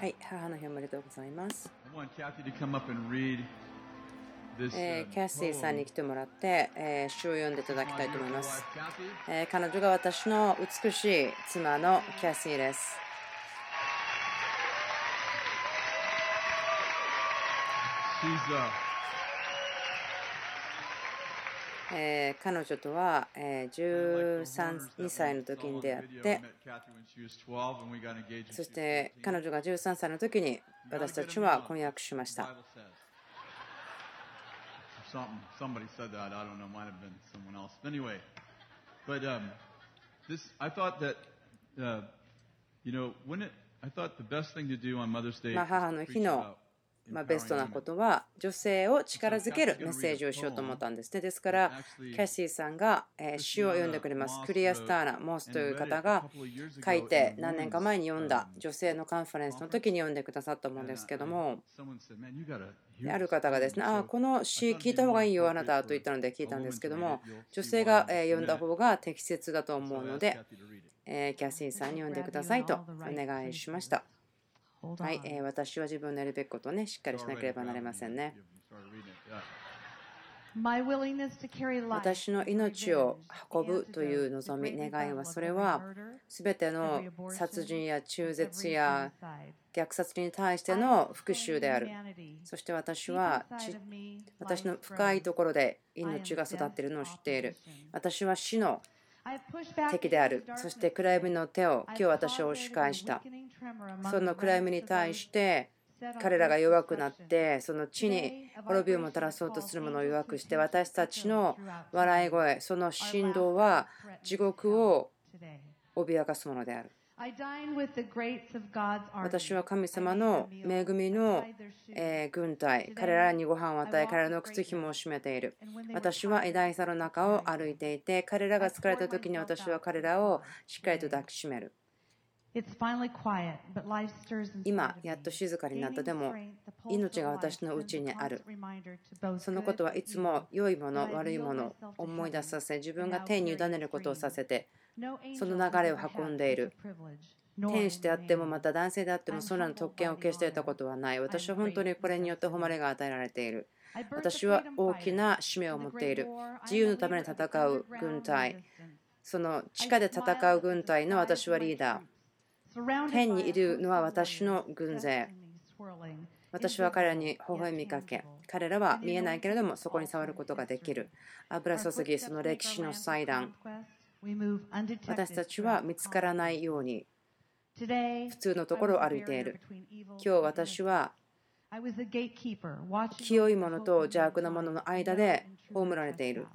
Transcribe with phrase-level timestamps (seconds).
[0.00, 1.70] はい、母の日おめでとうございます。
[4.76, 8.64] え、キャッシーさんに来てもらって、え、詩を読んでいただきたいと思います、
[9.28, 12.96] え、彼女が私の美しい妻のキャッシーです
[21.92, 26.40] えー、彼女とは、えー、13 2歳の時に出会って
[28.50, 32.54] そして彼女が13歳の時に私たちは婚約しました。
[45.56, 46.56] 母の日の
[47.10, 51.20] まあ、ベストな.ことは女性を力づけるメッセージをしようと思ったんですね。
[51.20, 54.40] ですから、キャシーさんがえー詩を読んでくれます。
[54.46, 56.30] クリア・スターナ・モースという方が
[56.84, 70.38] 書いて何年か前に読んだ女性のカンファレンスの時に読んでくださったものですけども、Someone said, "Man, you gotta hear である this." 方がですね、ああ、この詩聞いた方がいいよ、あなたと言ったので聞いたんですけども、女性がえー読んだ方が適切だと思うので、
[71.04, 74.04] キャシーさんに読んでくださいとお願いしました。
[74.82, 78.34] はい、えー私は自分のやるべきことをね、しっかりしなければなりませんね。
[81.96, 83.20] 私の命を
[83.52, 85.82] 運ぶという望み、願いは、それは
[86.28, 89.12] すべての殺人や中絶や
[89.72, 91.88] 虐殺に対しての復讐である。
[92.42, 93.76] そして私はち
[94.40, 97.56] 私の深いところで命が育っているのを知っている。
[97.92, 98.82] 私は死の
[99.90, 100.44] 敵である。
[100.56, 103.22] そして暗闇の手を今日私は押し返した。
[104.10, 105.70] その暗闇に対して
[106.20, 111.58] 彼らが弱くなってその地に滅びをもたらそうとするものを弱くして私たちの
[111.92, 113.86] 笑い声その振動は
[114.22, 115.10] 地獄を
[115.94, 116.90] 脅かすものである。
[119.12, 121.44] 私は神様の恵みの
[121.94, 125.58] え軍隊彼らにご飯を与え彼らの靴紐を締めている。
[125.92, 131.74] 私は偉大さの中を歩いていて彼らが疲れた時に私は彼らをしっかりと抱きしめる。
[134.64, 136.02] 今やっと静かになった。
[136.02, 136.34] でも
[136.88, 138.44] 命が私のうちにある。
[139.38, 144.68] そのことはいつも良いもの悪いものを思い出させ自分が天に委ねることをさせて
[145.38, 146.72] その流れを運んでいる。
[147.56, 151.20] 天使であってもまた男性であってもそんなの特権を消していたことはない。
[151.20, 153.68] 私は本当にこれによって誉れが与えられている。
[154.10, 156.26] 私は大きな使命を持っている。
[156.64, 158.64] 自由のために戦う軍隊。
[159.22, 162.19] その地下で戦う軍隊の私はリーダー
[163.10, 165.28] 天にいるのは私の軍勢。
[166.52, 171.10] 私は彼らに微笑みかけ彼らは見えないけれどもそこに触ることができる。
[171.48, 173.54] 油注ぎその歴史の祭壇。
[175.06, 177.06] 私たちは見つからないように。
[177.76, 179.60] 普通のところを歩いている。
[180.08, 181.12] 今日私は
[183.16, 186.46] 清いものと邪悪なものの間で葬られている。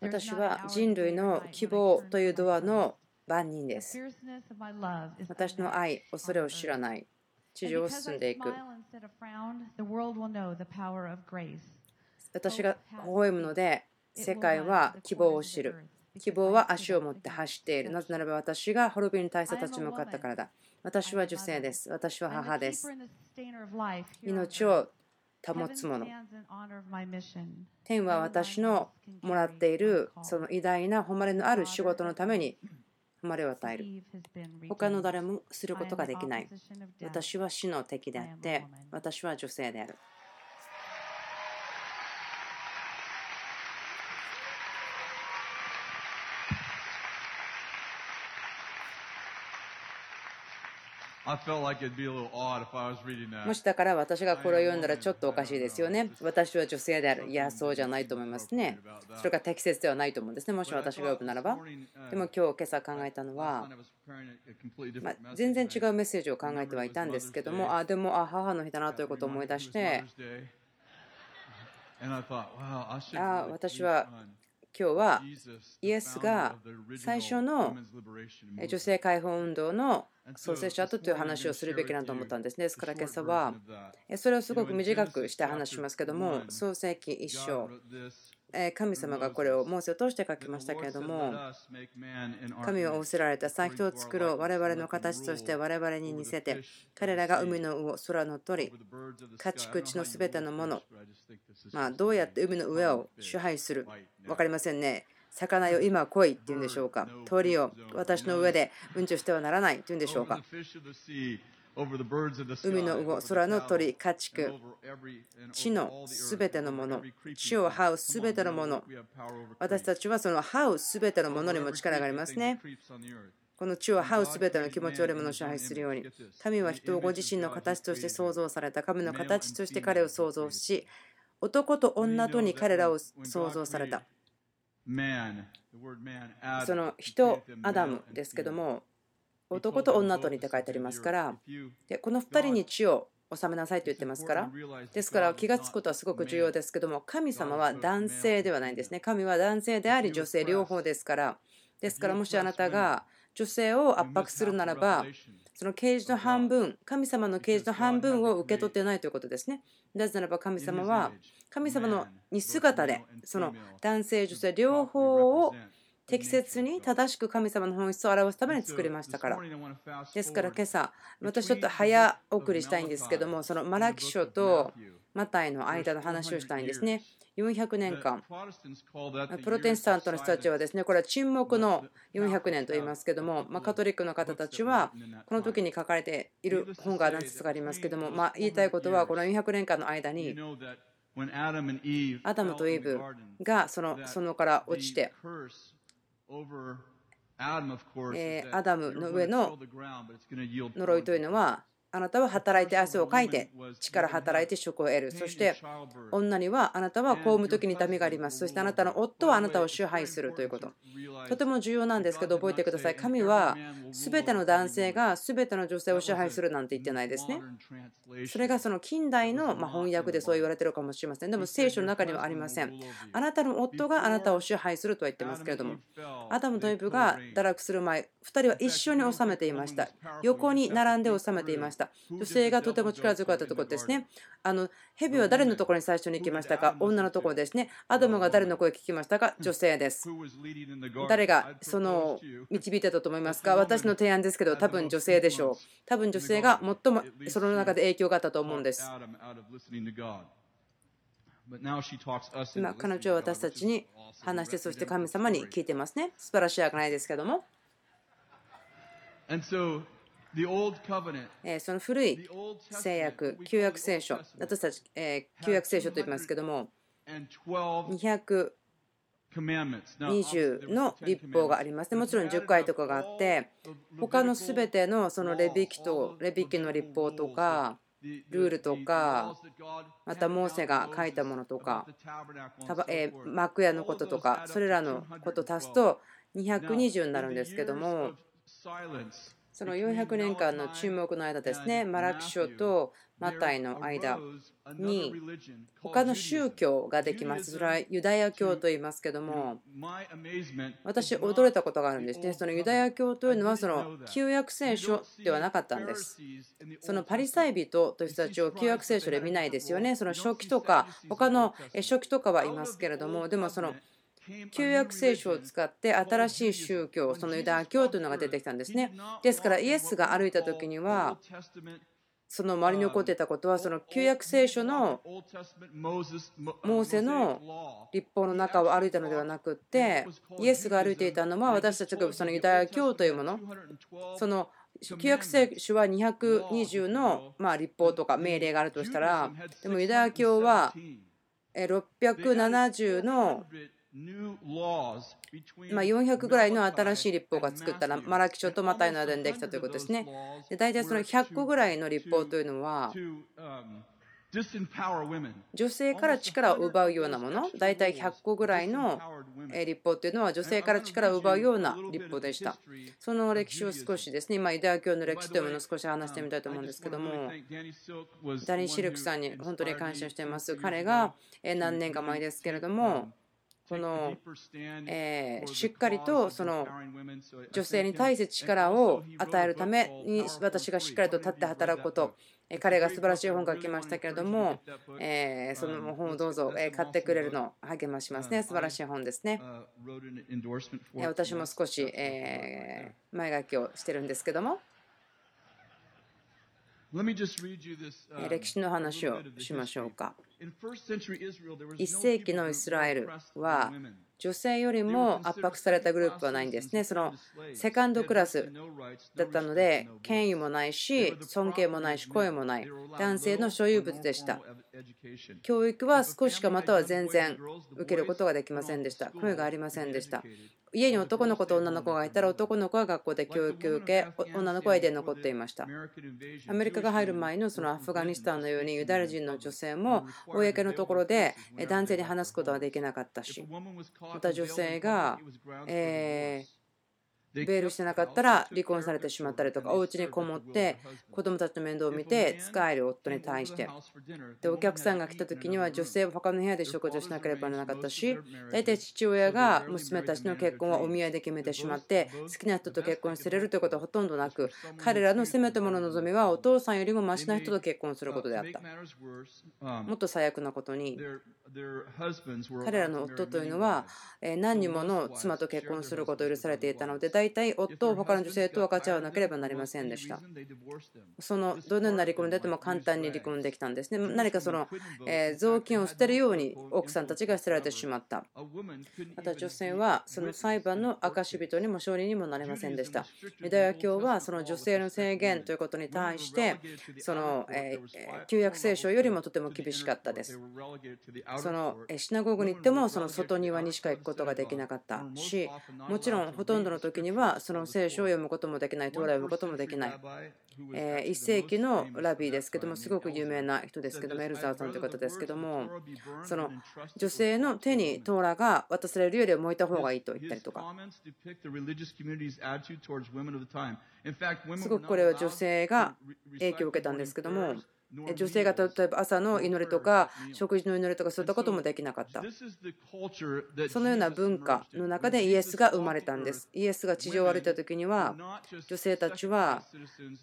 [0.00, 2.96] 私は人類の希望というドアの
[3.32, 3.98] 番人です。
[5.26, 7.06] 私の愛恐れを知らない。
[7.54, 8.52] 地上を進んでいく。
[12.34, 13.84] 私が微笑むので
[14.14, 15.88] 世界は希望を知る。
[16.20, 17.90] 希望は足を持って走っている。
[17.90, 20.50] なぜならば私が滅びに対して立ち向かったからだ。
[20.82, 21.88] 私は女性です。
[21.88, 22.86] 私は母です。
[24.22, 24.88] 命を
[25.46, 26.06] 保つもの
[27.82, 28.90] 天は私の
[29.22, 32.58] もらっているその偉大な誉れのある仕事のために
[33.22, 33.84] 誉れを与える。
[34.68, 36.48] 他の誰もすることができない。
[37.02, 39.96] 私は死の敵であって私は女性である
[53.46, 56.10] も.しだから私がこれを読んだらちょっとおかしいですよね。
[56.20, 57.26] 私は女性である。
[57.28, 58.78] いや、そうじゃないと思いますね。
[59.16, 60.54] それが適切ではないと思うんですね。
[60.54, 61.58] もし私が読むならば。
[62.10, 63.68] でも今日今朝考えたのは、
[65.00, 70.04] まあ、全然違うメッセージを考えてはいたんですけども、あ、でも、あ、母の日だなということを思い出して、
[73.16, 74.08] あ、私は
[74.78, 75.22] 今日は
[75.82, 76.56] イエスが
[76.98, 77.76] 最初の
[78.68, 82.64] 女性解放運動の創生者とという話をするべきだと思ったんですね。
[82.64, 83.54] ですから今朝は
[84.16, 87.68] それをすごく短くして話しますけども創世記一章
[88.74, 91.32] 神様がこれをモーセを通して書きましたけれども
[92.64, 96.62] 神を仰せられたさ人を作ろう我々の形として我々に似せて
[96.94, 98.72] 彼らが海の魚空の鳥
[99.38, 100.82] 家畜地のすべてのもの
[101.72, 103.88] まあどうやって海の上を支配する
[104.26, 105.06] 分かりませんね。
[105.30, 107.08] 魚よ今来いって言うんでしょうか。
[107.24, 110.42] 鳥を私の上でうんちをしてはならないって言うんでしょうか
[111.74, 114.52] 海の魚、空の鳥、家畜、
[115.52, 117.02] 地のすべてのもの、
[117.34, 118.84] 地を這うすべてのもの、
[119.58, 122.60] 私たちはその這うすべてのものにも力がありますね。
[123.56, 126.04] この地を這うすべての気持ちを俺もの支配するように、
[126.42, 130.86] 神は人をご自身の形として創造された、神の形として彼を創造し、
[131.40, 134.02] 男と女とに彼らを創造された。
[136.66, 138.82] その人、アダムですけども、
[139.52, 141.36] 男と女とにって書いてありますから
[141.88, 144.50] でこの2人に血を収めなさいと言ってますから
[144.92, 149.00] ですから気がつくことはすごく重要ですけども神様は男性ではないんですね。
[149.00, 151.38] 神は男性であり女性両方ですから
[151.80, 153.04] ですからもしあなたが
[153.34, 155.06] 女性を圧迫するならば
[155.54, 159.62] その啓示の半分神様の啓示の半分を受け取ってないということですね。
[159.94, 161.12] なぜならば神様は
[161.50, 165.54] 神様の似姿でその男性女性両方を
[166.06, 169.38] 適切に正しく神様の本質を表すために作りましたから。
[170.14, 174.72] ですから今朝、私ちょっと早送りしたいんですけども、そのマラキ書と
[175.14, 177.02] マタイの間の話をしたいんですね。
[177.36, 178.22] 400年間、
[179.42, 184.92] プロテスタントの人たちはですね、これは沈黙の400年と言いますけども、まカトリックの方たちは、
[185.26, 190.36] この時に書かれている本が何つかありますけども、ま言いたいことは、この400年間の間に、
[192.22, 193.00] アダムとイブ
[193.42, 195.14] がその園から落ちて、
[198.52, 199.58] アダムの上の
[200.76, 205.12] 呪いというのはあなたは働いて汗をかいて力働いて職を得る。
[205.12, 205.54] そして
[206.10, 208.38] 女にはあなたは公務時に痛みがあります。
[208.38, 210.72] そしてあなたの夫はあなたを支配するということ。
[211.28, 212.96] とても重要なんですけど覚えてください。
[212.96, 213.56] 神は
[213.90, 217.42] 全ての男性が全ての女性を支配するなんて言ってないですね。
[218.26, 221.30] それがその近代の翻訳でそう言われてるかもしれません。
[221.30, 222.72] でも聖書の中にはありません。
[223.12, 225.76] あなたの夫があなたを支配するとは言ってますけれども。
[226.30, 229.88] アダムとイブが堕落する前2人は一緒に収めていました。
[230.22, 231.81] 横に並んで収めていました。
[232.10, 234.08] 女性がとても力強かったところですね。
[234.42, 236.76] あの蛇は誰のところに最初に行きましたか？
[236.80, 237.70] 女のところですね。
[237.88, 239.34] アダムが誰の声を聞きましたか？
[239.40, 240.08] 女性です。
[241.08, 242.20] 誰がその
[242.50, 243.56] 導いてたと思いますか？
[243.56, 245.56] 私の提案ですけど多分女性でしょう。
[245.86, 248.82] 多分女性が最もその中で影響があったと思うんです。
[252.56, 253.86] 今彼女は私たちに
[254.22, 256.12] 話してそして神様に聞いてますね。
[256.16, 257.44] 素晴らしいわけないですけども
[261.60, 262.28] その古い
[262.70, 266.70] 聖約、旧約聖書、私たち、え旧約聖書と言いますけども、
[269.36, 271.90] 220の立法があります。
[271.92, 271.98] ね。
[271.98, 273.50] もちろん10回とかがあって、
[273.98, 277.78] 他のすべてのそのレビキとレビキの立法とか、
[278.30, 279.36] ルールとか、
[280.04, 281.86] またモーセが書いたものとか、
[282.88, 286.00] え幕屋のこととか、それらのこと足すと
[286.36, 288.12] 220になるんですけども、
[289.62, 294.18] その400年間の注目の間ですね、マラキ書とマタイの間
[294.76, 295.14] に
[295.80, 297.52] 他の宗教ができます。
[297.52, 299.62] それはユダヤ教と言いますけども、
[300.82, 302.32] 私、驚いたことがあるんですね。
[302.32, 306.18] そのユダヤ教というのはその旧約聖書ではなかったんです。
[306.80, 309.94] そのパリサイ人という人たちを旧約聖書で見ないですよね。
[309.94, 313.76] その書記とか、他の書記とかはいますけれども、でもその
[314.50, 318.92] 旧約聖書を使って新しい宗教、そのユダヤ教というのが出てきたんですね。
[319.22, 321.18] ですからイエスが歩いた時には、
[322.28, 330.06] その周りに起こっていたことは、その旧約聖書のモーセの立法の中を歩いたのではなくって、
[330.38, 333.38] イエスが歩いていたのは私たちがそのユダヤ教というもの、
[334.16, 334.48] その
[334.98, 339.30] 旧約聖書は220のまあ立法とか命令があるとしたら、
[339.62, 340.72] でもユダヤ教は
[341.54, 343.44] 670の
[345.72, 350.06] ま400ぐらいの新しい立法が作ったらマラキ書とマタイの間にできたということですね。
[350.48, 352.92] で大体その100個ぐらいの立法というのは
[355.52, 358.98] 女性から力を奪うようなもの大体100個ぐらいの
[359.50, 362.56] 立法というのは女性から力を奪うような立法でした
[362.98, 367.30] その歴史を少しですね今ユダヤ教の歴史というものを少し話してみたいと思うんですけども
[368.46, 371.12] ダニー・シルクさんに本当に感謝しています彼が
[371.44, 373.12] 何年か前ですけれども
[373.72, 374.12] この、
[374.86, 376.68] えしっかりとその
[377.52, 382.14] 女性に対して力を与えるために私がしっかりと立って働くこと
[382.60, 384.60] 彼が素晴らしい本が来ましたけれども、
[385.00, 388.42] えその本をどうぞ買ってくれるのを励ましますね。
[388.42, 389.40] 素晴らしい本ですね。
[390.96, 394.60] 私も少し、え前書きをしてるんですけども。
[398.28, 400.14] 歴史の話をしましょうか。
[401.76, 403.70] 1世紀のイスラエルは
[404.22, 406.84] 女性よりも圧迫されたグループはないんですね。
[406.84, 407.12] その
[407.54, 408.52] セカンドクラス
[409.16, 412.68] だったので、権威もないし、尊敬もないし、声もない。
[413.00, 414.40] 男性の所有物でした。
[415.42, 417.36] 教育は少しかまたは全然
[417.74, 419.10] 受けることができませんでした。
[419.10, 420.22] 声がありませんでした。
[420.74, 425.68] 家に男の子と女の子がいたら男の子は学校で教育を受け女の子は家で残っていました
[426.48, 431.34] アメリカが入る前のそのアフガニスタンのようにユダヤ人の女性も公のところで
[431.68, 433.46] 男性に話すことはできなかったし
[434.14, 435.18] また女性が
[435.66, 436.61] えー
[437.34, 440.78] ベールしてなかったら離婚されてしまったりとかお家にこもって
[441.10, 443.68] 子供たちの面倒を見て使える夫に対して。
[444.40, 448.18] でお客さんが来た時には女性は他の部屋で食事をしなければならなかったし
[448.50, 458.60] 大体父親が娘たちの結婚はお見合いで決めてしまって好きな人と結婚してれるということはほとんどなく彼らのせめてもの望みはお父さんよりもマシな人と結婚することであった。
[459.82, 460.98] もっと最悪なことに
[462.64, 463.86] 彼らの夫というのは
[464.20, 470.20] 何人もの妻と結婚することを許されていたので大体夫を他の女性と分かち合わなければなりませんでした。
[471.20, 473.98] そのどのような離婚であっても簡単に離婚できたんですね。
[474.16, 474.66] 何かその、
[475.06, 478.24] え雑巾を捨てるように奥さんたちが捨てられてしまった。
[479.14, 483.06] また女性はその裁判の証人にも証人にもなれませんでした。
[483.40, 486.58] ユダヤ教はその女性の制限ということに対して
[486.98, 487.78] その、え
[488.26, 490.40] 旧約聖書よりもとても厳しかったです。
[491.38, 495.48] そのシナゴグに行ってもその外庭にしか行くことができなかったし
[495.88, 500.00] もちろんほとんどの時にはその聖書を読むこともできないトーラを読むこともできない。
[500.58, 505.66] 1世紀のラビーですけどもすごく有名な人ですけどもエルザーさんという方ですけども
[506.24, 506.50] その
[506.96, 510.74] 女性の手にトーラが渡されるよりは燃えた方がいいと言ったりとか。
[514.56, 515.94] すごくこれは女性が
[516.32, 517.54] 影響を受けたんですけども
[517.92, 522.22] 女性が例えば朝の祈りとか食事の祈りとかそういったこともできなかった
[523.68, 528.14] そのような文化の中でイエスが生まれたんですイエスが地上を歩いた時には
[528.68, 529.62] 女性たちは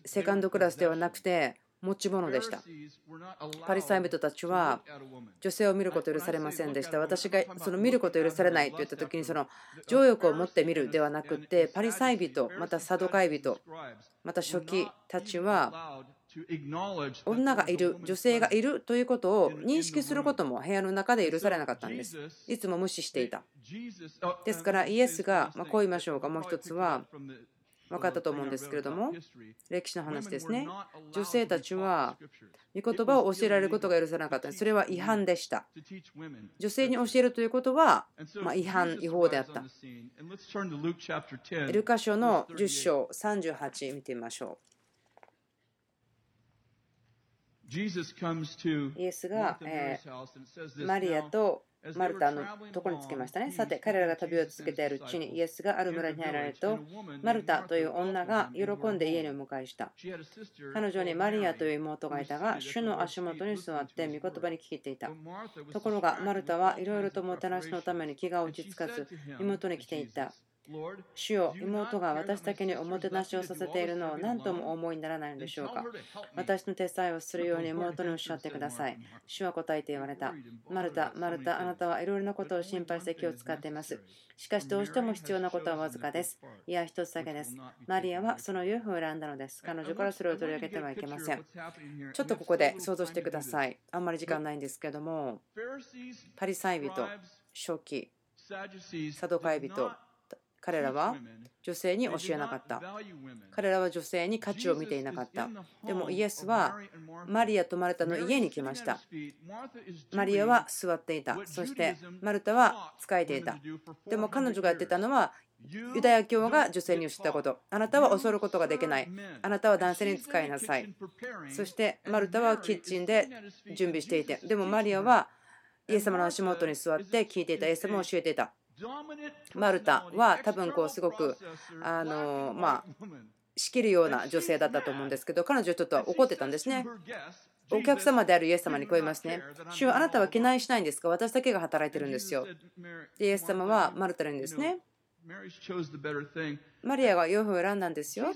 [0.06, 2.60] セカンドクラスではなくて持ち物でした。
[3.66, 4.82] パリサイ人たちは
[5.40, 7.00] 女性を見ること許されませんでした。
[7.00, 9.48] 私がその見ること許されないと言った時にその
[9.88, 13.60] 情欲を持って見るではなくてパリサイ人またサドカイ人
[14.24, 16.04] また初期たちは
[17.26, 22.18] 女がいる女性がいるということを認識することも部屋の中で許されなかったんです。
[22.48, 23.44] いつも無視していた。
[24.46, 27.06] ですからイエスがこう言いましょうかもう一つは
[27.90, 29.12] 分かったと思うんですけれども
[29.70, 30.68] 歴史の話ですね。
[31.12, 32.18] 女性たちは
[32.80, 34.54] 御言葉を教えられることが許されなかった。
[34.54, 35.68] それは違反でした。
[36.60, 38.06] 女性に教えるということは
[38.42, 39.64] ま違反違法であった。
[41.72, 44.69] ルカ書の10章38見てみましょう
[48.98, 50.00] イエスが、え
[50.86, 51.64] マリアと
[51.96, 53.52] マルタのところにつけましたね。
[53.52, 56.78] さて、彼らが旅を続けているうちに、イエスがある村に入られると、
[57.22, 59.94] マルタという女が喜んで家にお迎えした。
[60.74, 65.10] 彼女にマリアという妹がいたが、主の足元に座って御言葉に聞いていた。
[65.72, 69.08] ところが、マルタはいろいろともてなしのために気が落ち着かず、
[69.40, 70.34] 妹に来ていた。
[71.16, 75.84] 主よ妹が私だけにおもてなしをさせているのを何とも思いにならないのでしょうか。
[76.36, 78.98] 私の手伝いをするように妹におっしゃってください。
[79.26, 80.34] 主は答えて言われた。
[80.70, 84.00] マルタマルタあなたはいろいろなことを心配して気を使っています。
[84.38, 86.40] しかしどうしても必要なことはわずかです。
[86.66, 87.58] いや一つだけです。
[87.88, 89.62] マリアはそのユフを選んだのです。
[89.64, 91.46] 彼女からそれを取り上げてはいけません
[92.14, 93.78] ちょっとここで想像してください。
[93.92, 95.42] あんまり時間ないんですけども
[96.36, 96.92] パリサイ人
[97.54, 98.12] 初期
[99.14, 99.92] サドカイ人
[100.62, 101.16] 彼らは
[101.62, 102.82] 女性に教えなかった。
[103.52, 105.50] 彼らは女性に価値を見ていなかった。
[105.86, 106.78] でもイエスは
[107.28, 109.00] マリアとマルタの家に来ました。
[110.14, 111.38] マリアは座っていた。
[111.46, 113.58] そしてマルタは仕えていた。
[114.10, 117.60] でも彼女がやってたのはユダヤ教が女性に教えたこと。
[117.70, 119.10] あなたは恐ることができない。
[119.42, 120.96] あなたは男性に使いなさい。
[121.52, 123.28] そしてマルタはキッチンで
[123.76, 124.40] 準備していて。
[124.44, 125.28] でもマリアは
[125.90, 127.68] イエス様の足元に座って聞いていた。
[127.68, 128.54] イエス様を教えていた。
[129.54, 131.38] マルタは多分こうすごく
[131.82, 133.06] あのまあ
[133.56, 136.86] 仕切るような女性だったと思うんですけど彼女ちょっと怒ってたんですね
[137.72, 141.10] お客様であるイエス様にこう言いますね主はあなたは気ないしないんですか？
[141.10, 142.48] 私だけが働いてるんですよ
[143.18, 144.80] でイエス様はマルタにですね
[146.82, 148.28] マリアが養父を選んだんですよ。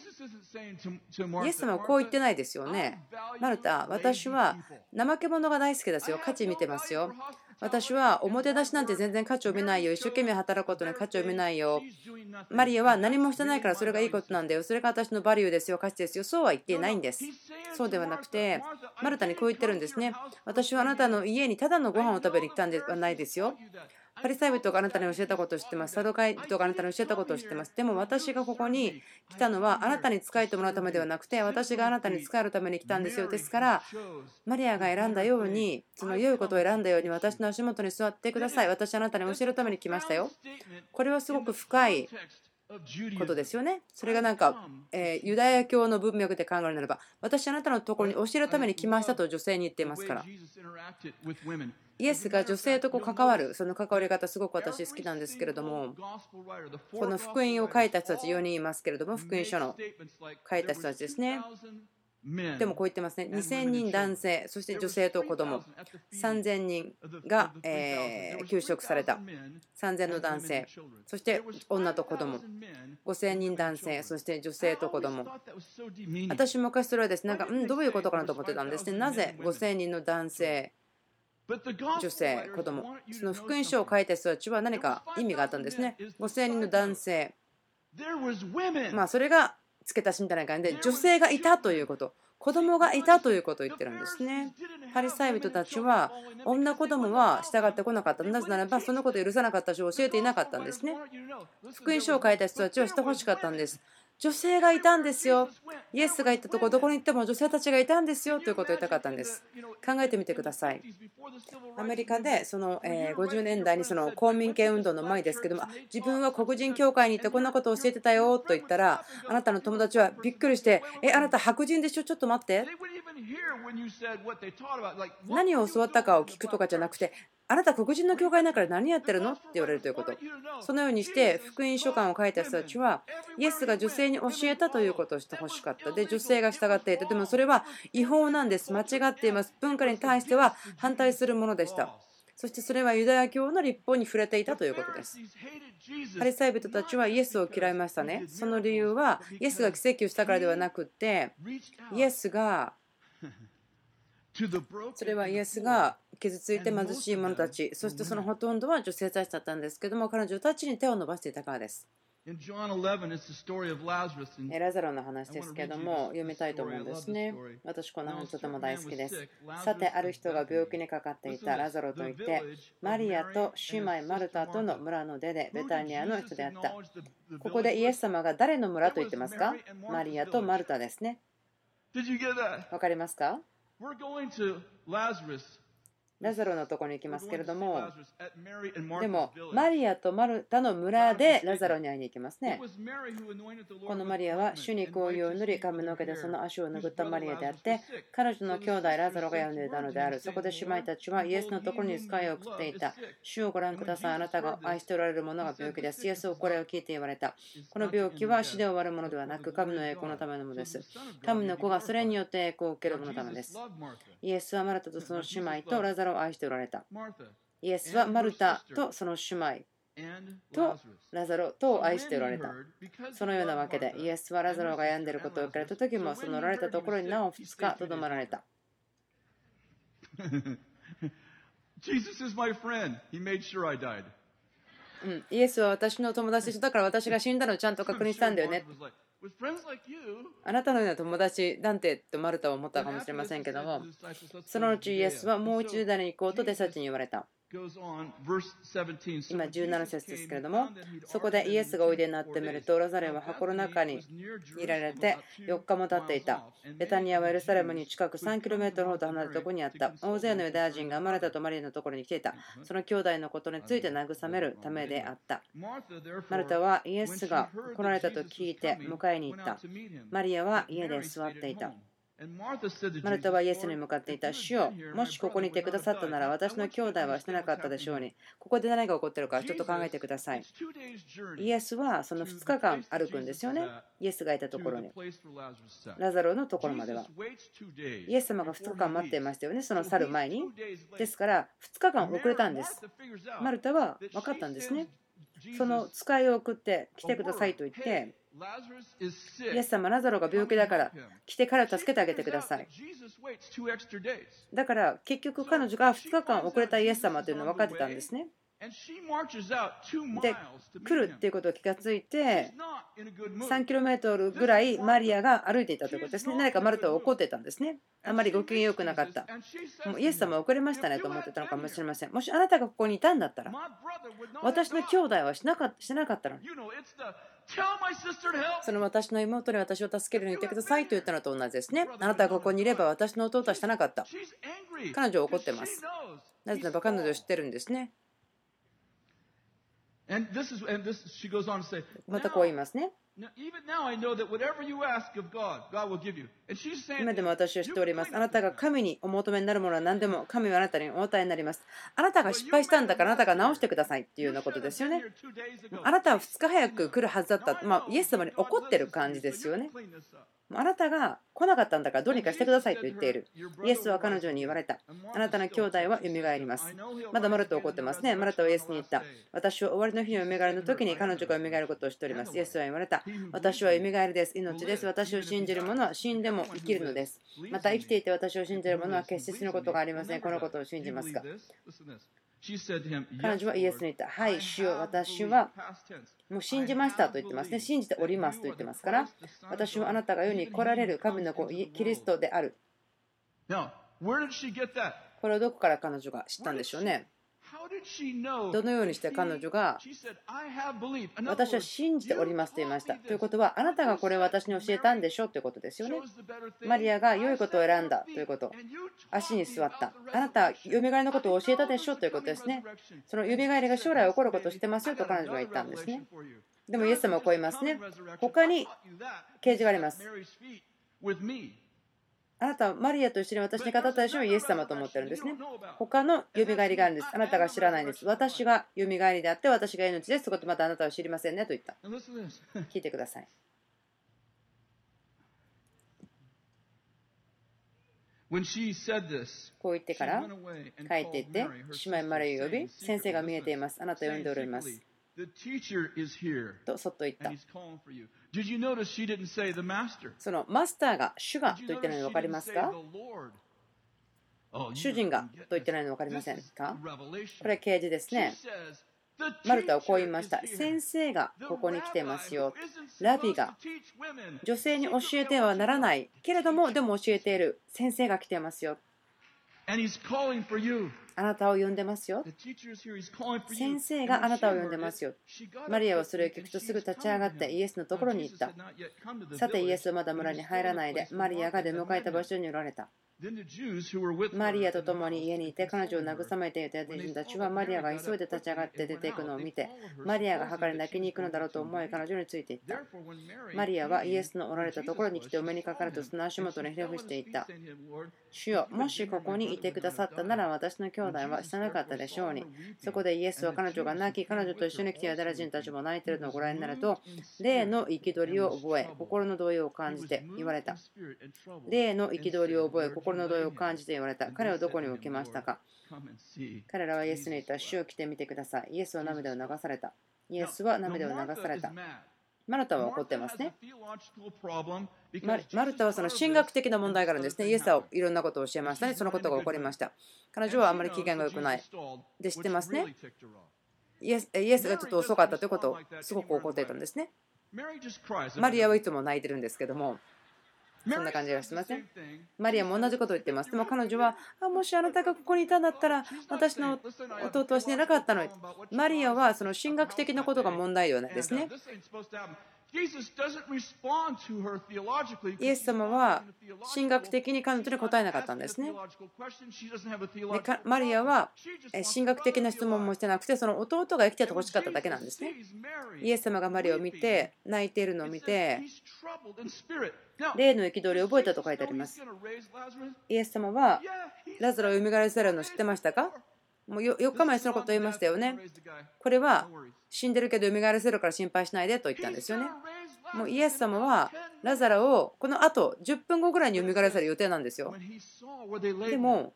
[1.43, 3.07] イエス様はこう言ってないですよね。
[3.39, 4.57] マルタ、私は
[4.95, 6.19] 怠け者が大好きですよ。
[6.23, 7.15] 価値見てますよ。
[7.63, 9.93] 私はおもてなしなんて全然価値を見ないよ。
[9.93, 11.81] 一生懸命働くことに価値を見ないよ。
[12.49, 14.63] マリアは何もしてないからそれがいいことなんだよ。
[14.63, 15.77] それが私のバリューですよ。
[15.77, 16.25] 価値ですよ。
[16.25, 17.23] そうは言っていないんです。
[17.77, 18.61] そうではなくて、
[19.01, 20.13] マルタにこう言ってるんですね。
[20.43, 23.57] 私はあなたの家にただのご飯を食べに来たんではないですよ。
[24.23, 25.95] パリサイ人があなたに教えたことを知ってます。
[25.95, 27.73] サドカイ人があなたに教えたことを知ってます。
[27.75, 33.27] でも私がここに来たのはあなたに仕えてもらうためではなくて私があなたに仕えるために来たんですよ。
[33.27, 33.83] ですから
[34.45, 38.69] マリアが選んだようにその良いことを選んだように私の足元に座ってください。
[38.69, 40.31] 私あなたに教えるために来ましたよ。
[40.93, 42.07] これはすごく深い
[43.19, 43.81] ことですよね。
[43.93, 50.25] それがなんか、えユダヤ教の文脈で考えるならば、私あなたのところに教えるために来ましたと女性に言っていますから。
[51.99, 55.95] イエスが女性とこう関わる、その関わり方、すごく私好きなんですけれども、
[56.91, 59.75] この福音を書いた人たち4人いますけれども、福音書の
[60.49, 61.39] 書いた人たちですね。
[62.25, 63.29] でもこう言ってますね。
[63.31, 65.63] 2000人男性、そして女性と子供、
[66.13, 66.93] 3000人
[67.27, 69.19] が、え休職された。
[69.79, 70.65] 3000の男性、
[71.05, 72.39] そして女と子供、
[73.05, 75.27] 5000人男性、そして女性と子供。
[76.29, 78.97] 私昔それはですね、なんか、うん、どういうことかなと思ってたんですね。
[78.97, 80.73] なぜ5000人の男性、
[82.01, 85.97] 女性、子供、その福音書を書いた人たちは何か意味があったんですね。
[86.19, 87.35] 5000人の男性。
[88.93, 92.13] まあそれが付け足しみたいな感じで女性がいたということ
[92.43, 94.53] 子供がいたということを言ってるんですね。
[94.93, 96.11] パリサイ人たちは
[96.43, 98.23] 女子供は従ってこなかった。
[98.23, 100.93] なぜならばそのことを許さなかったし教えていなかったんですね。
[101.73, 103.79] 福音書を書いた人たちはしてほしかったんです。
[104.19, 105.49] 女性がいたんですよ。
[105.91, 109.43] イエスが行ったところどこに行っても女性たちがいたんですよということを言いたかったんです。
[109.85, 110.81] 考えてみてください。
[111.77, 122.03] アメリカでその50年代にその公民権運動の前ですけども自分は黒人教会に行ってこんなことを教えてたよと言ったらあなたの友達はびっくりしてえあなた白人でしょ？
[122.03, 122.65] ちょっと待って
[125.27, 127.11] 何を教わったかを聞くとかじゃなくて
[127.47, 129.33] あなた黒人の教会だから何やってるの？
[129.33, 130.13] って言われるということ。
[130.61, 133.03] そのようにして福音書簡を書いた人たちは
[133.37, 135.91] イエスが女性に教えたということをしてほしかった。
[135.91, 137.05] で女性が従っていて。
[137.05, 138.71] でもそれは違法なんです。
[138.73, 139.53] 間違っています。
[139.61, 141.89] 文化に対しては反対するものでした。
[142.35, 145.19] そしてそれはユダヤ教の立法に触れていたということです。
[146.17, 148.23] パリサイ人たちはイエスを嫌いましたね。
[148.27, 151.33] その理由はイエスが奇跡をしたからではなくて
[151.93, 152.73] イエスが
[154.95, 161.87] それはイエスが傷ついて貧しい者たち、そしてそのほとんどは女性たちだったんですけども、彼女たちに手を伸ばしていたからです。
[162.25, 162.33] ラ
[164.71, 167.35] ザロの話ですけども、読みたいと思うんですね。
[167.65, 169.27] 私、この話とても大好きです。
[169.65, 172.41] さて、ある人が病気にかかっていたラザロといって、
[172.81, 176.73] マリアと姉妹マルタとの村の出で、ベタニアの人であった。
[177.39, 179.53] ここでイエス様が誰の村と言ってますか？
[179.91, 181.19] マリアとマルタですね。
[182.71, 183.41] わかりますか？
[183.83, 185.45] We're going to Lazarus
[186.23, 187.81] ラザロのところに行きますけれども、
[189.01, 192.61] でも、マリアとマルタの村でラザロに会いに行きますね。
[193.85, 197.81] このマリアは主に紅葉を塗り、髪の毛でその足を拭ったマリアであって、
[198.13, 200.21] 彼女の兄弟ラザロが呼んでいたのである。
[200.21, 202.95] そこで姉妹たちはイエスのところに使いを送っていた。
[203.21, 204.13] 主をご覧ください。
[204.13, 206.07] あなたが愛しておられるものが病気です。
[206.07, 207.35] イエスをこれを聞いて言われた。
[207.69, 210.81] この病気は死で終わるものではなく、神の栄光のためのものです。
[211.25, 213.57] 神の子がそれによって栄光を受けるもののためです。
[214.21, 216.85] イエスはマルタとその姉妹とラザロを愛しておられた。
[217.61, 219.65] イエスはマルタとその姉妹
[220.53, 220.79] と
[221.11, 222.53] ラザロと愛しておられた。
[223.13, 228.43] そのようなわけで、イエスはラザロが病んでいることを受けた時も、そのおられたところになお2日とどまられた。
[235.03, 238.65] うん、イエスは私の友達でだから私が死んだのをちゃんと確認したんだよね。
[240.43, 243.81] あなたのような友達なんてとマルタは思ったかもしれませんけども、
[244.45, 247.27] そのうちイエスはもう一度誰に行こうと弟子たちに言われた。
[249.29, 250.69] 今17節ですけれども、
[251.05, 253.99] そこでイエスがおいでになってみると、ラザレは箱の中に
[254.57, 256.43] 入れられて4日も経っていた。
[256.79, 259.93] ベタニアはエルサレムに近く 3km ほど離れたところにあった。
[260.01, 262.33] 大勢のユダヤ人が生まれたとマリアのところに来ていた。
[262.63, 265.43] その兄弟のことについて慰めるためであった。
[266.29, 269.59] マルタはイエスが来られたと聞いて迎えに行った。
[270.09, 271.71] マリアは家で座っていた。
[273.03, 280.43] マルタはイエスに向かっていた主よもしここにいてくださったなら私の兄弟はしてなかったでしょうにここで何が起こっているかちょっと考えてください。
[281.39, 283.67] イエスはその2日間歩くんですよね。
[283.99, 284.91] イエスがいたところに。
[285.97, 287.05] ラザロのところまでは。
[288.07, 290.43] イエス様が2日間待っていましたよねその去る前に。
[290.97, 292.79] ですから2日間遅れたんです。
[293.41, 294.87] マルタは分かったんですね。
[295.57, 300.91] その使いを送って来てくださいと言ってイエス様、ラザロが病気だから
[301.25, 302.67] 来て彼を助けてあげてください。
[304.53, 308.27] だから結局彼女が2日間遅れたイエス様というのは分かってたんですね。
[310.21, 310.35] で
[310.85, 312.53] 来るっていうことを気がついて
[312.97, 316.35] 3キロメートルぐらいマリアが歩いていたということですね。
[316.35, 317.79] 何かマルタは怒ってたんですね。
[318.03, 319.27] あまりご機嫌よくなかった。
[319.85, 322.13] もうイエス様は遅れましたねと思ってたのかもしれません。
[322.13, 323.51] もしあなたがここにいたんだったら、
[324.41, 326.47] 私の兄弟はしなかしなかったのに。
[328.63, 331.87] その私の妹に私を助けるように言ってくださいと言ったのと同じですね。
[331.99, 334.05] あなたがここにいれば私の弟はしてなかった。
[334.93, 335.81] 彼女は怒ってます。
[336.45, 337.91] なぜならば彼女を知ってるんですね。
[342.07, 342.91] またこう言いますね。
[346.99, 348.15] 今でも私は知っております。
[348.15, 351.61] あなたが神にお求めになるものは何でも神はあなたにお与えになります。
[351.95, 355.03] あなたが失敗したんだからあなたが直してくださいっていうようなことですよね。
[355.83, 357.59] あなたは2日早く来るはずだった。
[357.63, 359.69] まあ、イエス様に怒ってる感じですよね。
[360.59, 363.27] あなたが来なかったんだからどうにかしてくださいと言っている。
[363.63, 364.79] イエスは彼女に言われた。
[365.13, 366.75] あなたの兄弟は蘇ります。
[367.11, 368.15] まだマルト怒ってますね。
[368.15, 369.03] マルトはイエスに言った。
[369.31, 372.35] 私は終わりの日の蘇りの時に彼女が蘇ることをしております。
[372.37, 373.03] イエスは言われた。
[373.31, 374.37] 私は蘇りです。
[374.37, 374.85] 命です。
[374.85, 377.19] 私を信じる者は死んでも生きるのです。
[377.51, 380.21] また生きていて私を信じる者は決して死ぬことがありません。
[380.21, 381.23] このことを信じますか？
[383.21, 384.07] 彼女はイエスに言った。
[384.07, 385.51] はい、主よ私は
[386.29, 387.59] もう信じましたと言ってますね。
[387.61, 389.09] 信じておりますと言ってますから、
[389.49, 392.57] 私はあなたが世に来られる神の子、キリストである。
[395.21, 397.07] これをどこから彼女が知ったんでしょうね。
[398.51, 399.79] どのようにして彼女が
[401.25, 402.95] 私は信じておりますと言いました。
[402.95, 405.97] ということはあなたがこれを私に教えたんでしょということですよね。
[406.65, 408.51] マリアが良いことを選んだということ。
[409.11, 409.93] 足に座った。
[410.13, 412.63] あなたはよみがえりのことを教えたでしょということですね。
[413.05, 416.03] そのよみがえりが将来起こることを知ってますよと彼女が言ったんですね。
[416.67, 417.79] でもイエス様はこう言いますね。
[418.19, 418.67] 他に
[419.41, 420.03] 啓示があります。
[422.39, 424.23] あなたはマリアと一緒に私に語ったでしょ？
[424.23, 425.33] イエス様と思ってるんですね。
[425.77, 427.07] 他の蘇りがあるんです。
[427.13, 428.05] あなたが知らないんです。
[428.05, 430.25] 私が蘇りであって私が命です。
[430.25, 431.75] そことまたあなたは知りませんねと言った。
[432.73, 433.27] 聞いてください。
[439.59, 440.21] こう言ってから
[440.89, 441.43] 帰っていって
[441.85, 443.79] 姉妹マリアを呼び先生が見えています。
[443.81, 444.81] あなた呼んでおります。
[446.65, 447.31] とそっと言った。
[450.17, 452.73] そのマスターが主がと言ってないの分かりますか？
[454.73, 456.77] 主人がと言ってないの分かりませんか？
[456.81, 456.87] こ
[457.45, 458.33] れは啓示ですね。
[459.45, 460.41] マルタはこう言いました。
[460.45, 462.55] 先生がここに来てますよ。
[462.99, 463.55] ラビが
[464.43, 468.79] 女性に教えてはならないけれども、でも教えている先生が来てますよ。
[471.15, 472.23] あなたを呼んでますよ。
[473.49, 475.13] 先生があなたを呼んでますよ。
[475.69, 478.51] マリアはそれを聞くとすぐ立ち上がってイエスのところに行った。
[479.37, 482.89] さてイエスはまだ村に入らないでマリアが出迎えた場所におられた。
[484.33, 489.69] マリアと共に家にいて彼女を慰めていたユダヤ人たちはマリアが急いで立ち上がって出ていくのを見て
[490.05, 492.81] マリアが墓に泣きに行くのだろうと思い彼女についていった。
[493.55, 497.47] マリアはイエスのおられたところに来てお目にかかるとその足元にひれ伏していった。
[498.31, 502.45] 主よもしここにいてくださったなら私の兄弟は死ななかったでしょうに。
[502.83, 506.99] そこでイエスは彼女が泣き彼女と一緒に来てユダヤ人たちも泣いているのをご覧になると
[507.39, 510.75] 霊の憤りを覚え心の動揺を感じて言われた。
[511.69, 514.31] 霊の憤りを覚え心の動揺を感じて言われた。
[514.31, 515.59] 彼はどこに置きましたか？
[516.67, 517.59] 彼らはイエスに言った。
[517.59, 518.69] 主を来てみてください。
[518.71, 519.93] イエスは涙を流された。
[520.29, 521.71] イエスは涙を流された。
[522.45, 523.53] マルタは怒ってますね。
[525.23, 527.47] マルタはその神学的な問題があるんですね。
[527.47, 528.95] イエスはいろんなことを教えましたね。
[528.95, 529.91] そのことが起こりました。
[530.33, 531.63] 彼女はあまり機嫌が良くない。
[532.19, 532.95] で、知ってますね。
[534.01, 537.11] イエスイエスがちょっと遅かったということをすごく怒っていたんですね。
[538.37, 539.99] マリアはいつも泣いてるんですけども。
[540.87, 541.87] そんな感じがしません？
[542.37, 543.51] マリアも同じことを言ってます。
[543.51, 546.79] でも彼女は、あもしあなたがここにいたんだったら、私の
[547.25, 548.29] 弟は死ねなかったのに。
[548.71, 551.47] マリアはその神学的なことが問題ではないですね。
[555.39, 556.23] イエス様は
[556.73, 558.71] 神学的に彼女に答えなかったんですね。
[558.71, 558.73] で
[560.63, 561.29] マリアは
[561.93, 565.33] 神学的な質問もしてなくて、その弟が生きててほしかっただけなんですね。
[566.01, 568.61] イエス様がマリアを見て、泣いているのを見て、
[570.35, 572.01] 霊の憤りを覚えたと書いてあります。
[573.07, 573.81] イエス様は
[574.39, 576.09] ラザロを蘇らせるの知ってましたか？
[576.67, 578.39] もう4日前そのこと言いましたよね。
[578.99, 579.47] これは
[579.95, 582.47] 死んでるけど蘇らせるから心配しないでと言ったんですよね。
[583.13, 587.75] もうイエス様はラザラをこのあと10分後ぐらいに蘇らせる予定なんですよ。
[588.89, 589.35] でも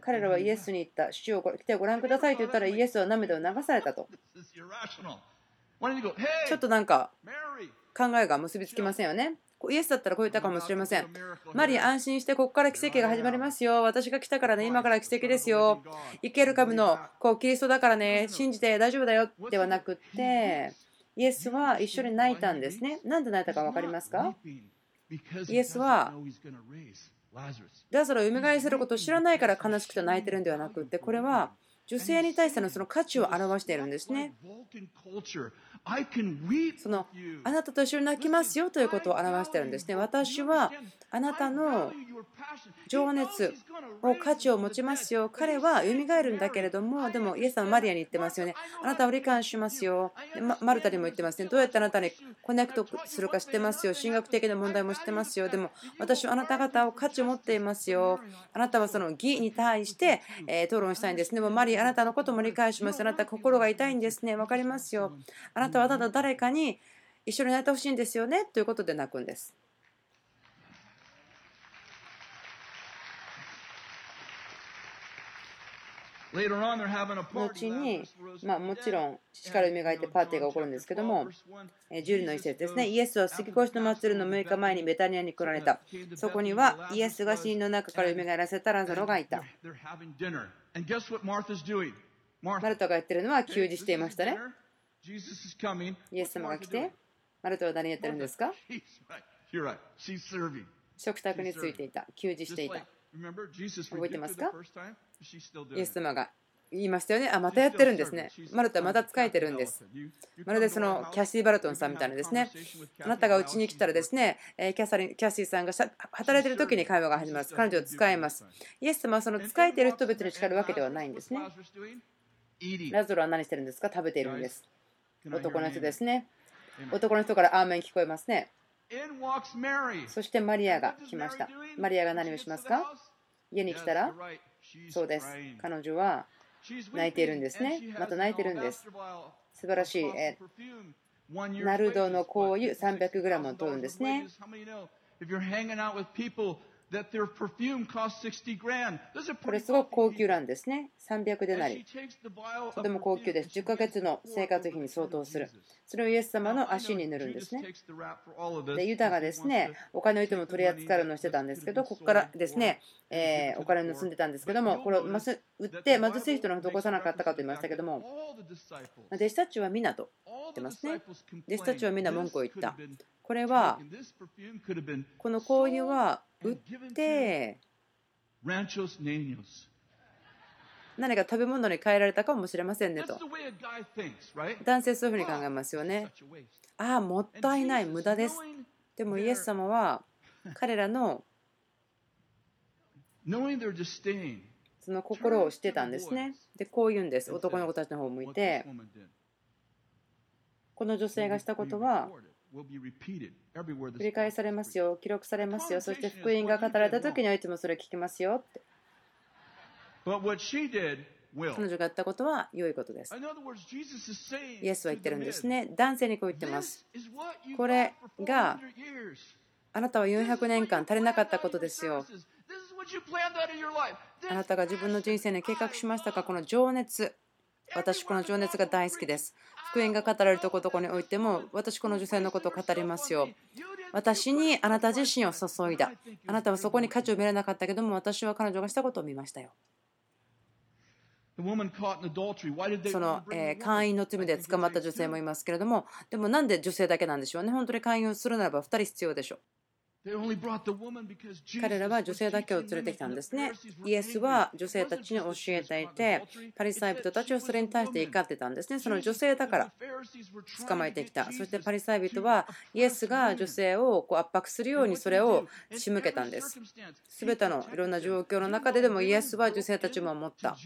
[0.00, 4.08] 彼らはイエスに言った、主を来てご覧くださいと言ったらイエスは涙を流されたと。
[6.46, 7.10] ちょっとなんか
[7.98, 9.34] 考えが結びつきませんよね。
[9.70, 11.06] イエスだったらこう言ったかもしれません。
[11.52, 13.82] マリア、安心してここから奇跡が始まりますよ。
[13.82, 15.82] 私が来たからね、今から奇跡ですよ。
[16.22, 20.72] 生ける神のこうキリストだからね、信じて大丈夫だよではなくて、
[21.16, 23.00] イエスは一緒に泣いたんですね。
[23.04, 24.36] なんで泣いたか分かりますか？
[25.48, 26.14] イエスは
[27.90, 31.50] ラザロを蘇せることを知らないから悲しくて泣いてるんではなくてこれは
[31.88, 34.34] 女性に対してのその価値を表しているんですね。
[36.82, 37.06] その
[37.44, 39.96] あなたと一緒に泣きますよということを表しているんですね。
[39.96, 40.70] 私は
[41.10, 41.92] あなたの
[42.88, 43.54] 情熱
[44.02, 45.30] を価値を持ちますよ。
[45.30, 48.54] 彼は蘇るんだけれども、でもイエス様はマリアに言ってますよね。
[48.82, 50.12] あなたを理解しますよ。
[50.60, 51.48] マルタにも言ってますね。
[51.48, 53.94] どうやってあなたにコネクトするか知ってますよ。
[53.94, 55.48] 神学的な問題も知ってますよ。
[55.48, 58.20] でも私はあなた方を価値を持っていますよ。
[58.52, 60.20] あなたはその義に対して
[60.66, 61.36] 討論したいんですね。
[61.36, 63.00] でもマリア、あなたのことも理解します。
[63.00, 64.36] あなた心が痛いんですね。
[64.36, 65.18] 分かりますよ。
[65.54, 66.80] あなたはただ誰かに
[67.26, 68.46] 一緒になってほしいんですよね。
[68.46, 69.54] ということで泣くんです。
[77.48, 78.04] 後に、
[78.42, 81.28] まあ、もちろん力を磨いてパーティーが起こるんですけども、
[81.90, 85.80] 10の一節ですね、イエスは杉越の祭りの6日前にベタニアに来られた。
[86.16, 89.42] そこにはイエスが死人の中から蘇らせたラザロがいた。
[92.42, 94.38] マルタが言ってるのは給仕していましたね。
[96.12, 96.92] イエス様が来て、
[97.42, 98.52] マルタは何やってるんですか？
[100.96, 102.86] 食卓についていた、給仕していた。
[103.90, 104.52] 覚えてますか？
[105.76, 106.30] イエス様が
[106.70, 107.30] 言いましたよね。
[107.30, 108.30] あ、またやってるんですね。
[108.52, 109.86] マルタまた使えてるんです。
[110.44, 112.50] まるでそのキャシー・バルトンさんみたいなですね。
[113.02, 115.72] あなたがうちに来たらですね、キャサリンキャシーさんが
[116.12, 117.46] 働いてる時に会話が始まる。
[117.56, 118.44] 彼女を使えます。
[118.82, 121.40] イエス様はその使えている人々に叱るわけではないんですね。
[122.92, 123.90] ラズロは何してるんですか？
[123.92, 124.62] 食べているんです。
[125.26, 126.26] 男の人ですね。
[126.92, 128.50] 男の人からアーメン聞こえますね。
[130.06, 131.48] そしてマリアが来ました。
[131.78, 132.94] マリアが何をしますか？
[133.50, 134.14] 家に来たら？
[134.90, 135.26] そうです。
[135.60, 136.26] 彼女は
[136.92, 137.80] 泣いているんですね。
[137.98, 138.84] また泣いてるんです。
[139.52, 140.04] 素晴らしい。
[140.06, 140.38] え
[141.62, 144.26] ナルドの香油 300g を取るんですね。
[149.44, 150.90] これすごく高級なんですね。
[151.08, 151.84] 300でなり。
[152.74, 153.58] とても高級です。
[153.58, 155.50] 10ヶ月の生活費に相当する。
[155.86, 157.62] それをイエス様の足に塗るんですね。
[158.76, 168.04] で、ユダがですね、お金をいても取り扱うのをしてたんですけど、ここからですね、えー、お金を盗んでたんですけども、これを売って貧しい人のどこさなかったかと言いましたけども、
[169.10, 171.02] 弟子たちは皆と言ってますね。
[171.46, 172.76] 弟子たちは皆文句を言った。
[173.22, 173.78] これは、
[175.18, 176.56] この香油は売っ
[176.92, 177.60] て、
[180.96, 183.18] 何か食べ物に変えられたかもしれませんねと。
[184.64, 186.12] 男性そういうふうに考えますよね。
[186.76, 188.38] ああ、もったいない、無駄です。
[188.96, 190.04] でもイエス様は
[190.54, 191.24] 彼らの
[194.80, 196.34] その心をしてたんですね。
[196.56, 197.30] で、こう言うんです。
[197.32, 198.64] 男の子たちの方を向いて、
[200.74, 202.08] この女性がしたことは
[202.54, 208.62] 繰り返されますよ、記録されますよ、そして福音が語られた時にはいつもそれを聞きますよって。
[210.04, 210.16] 彼
[211.68, 213.14] 女がやったことは良いことです。
[214.62, 215.68] イエスは言ってるんですね。
[215.76, 216.86] 男性にこう言ってます。
[217.56, 218.58] これが
[219.74, 222.06] あなたは400年間足りなかったことですよ。
[224.30, 226.22] あなたが自分の人生に計画しましたか？
[226.22, 227.14] この情熱。
[227.76, 229.34] 私この情熱が大好きです。
[229.70, 233.28] 福音が語られるところにおいても私この女性のことを語りますよ。
[233.92, 235.92] 私にあなた自身を注いだ。
[236.26, 239.50] あなたはそこに価値を見れなかったけども私は彼女がしたことを見ましたよ。
[242.90, 249.40] その、え会員の罪で捕まった女性もいますけれどもでもなんで女性だけなんでしょうね本当に会員をするならば2人必要でしょう。
[251.60, 253.52] 彼らは女性だけを連れてきたんですね。
[253.84, 256.22] イエスは女性たちに教えていて、
[256.56, 258.78] パリサイ人たちはそれに対して怒ってたんですね。
[258.78, 259.72] その女性だから
[260.66, 261.24] 捕まえてきた。
[261.26, 266.60] そしてパリサイ人はイエスが女性をこう圧迫するようにそれを仕向けたんです。
[267.08, 270.56] すべてのいろんな状況の中ででもイエスは女性たちも思った。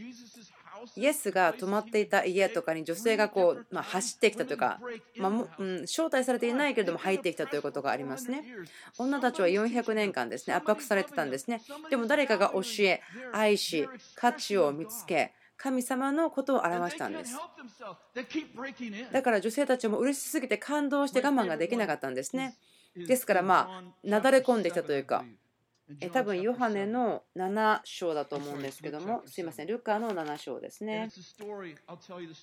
[0.97, 4.81] イエスが泊まっていた家とかに女性がこう、まあ、走ってきたというか、
[5.17, 8.45] まあうん、招待されていないけれども入ってきたということがありますね。
[8.99, 11.63] 女たちは400年間ですね圧迫されてたんですね。
[11.91, 13.01] でも誰かが教え、
[13.33, 17.37] 愛し、価値を見つけ、神様のことを表したんです。
[19.13, 22.57] だから女性たちも嬉しすぎて感動して我慢ができなかったんですね。
[22.97, 25.25] ですからまあなだれ込んできたというか
[26.01, 31.09] え多分ヨハネの7章だと思うんですけども、すいません、ルカの7章ですね。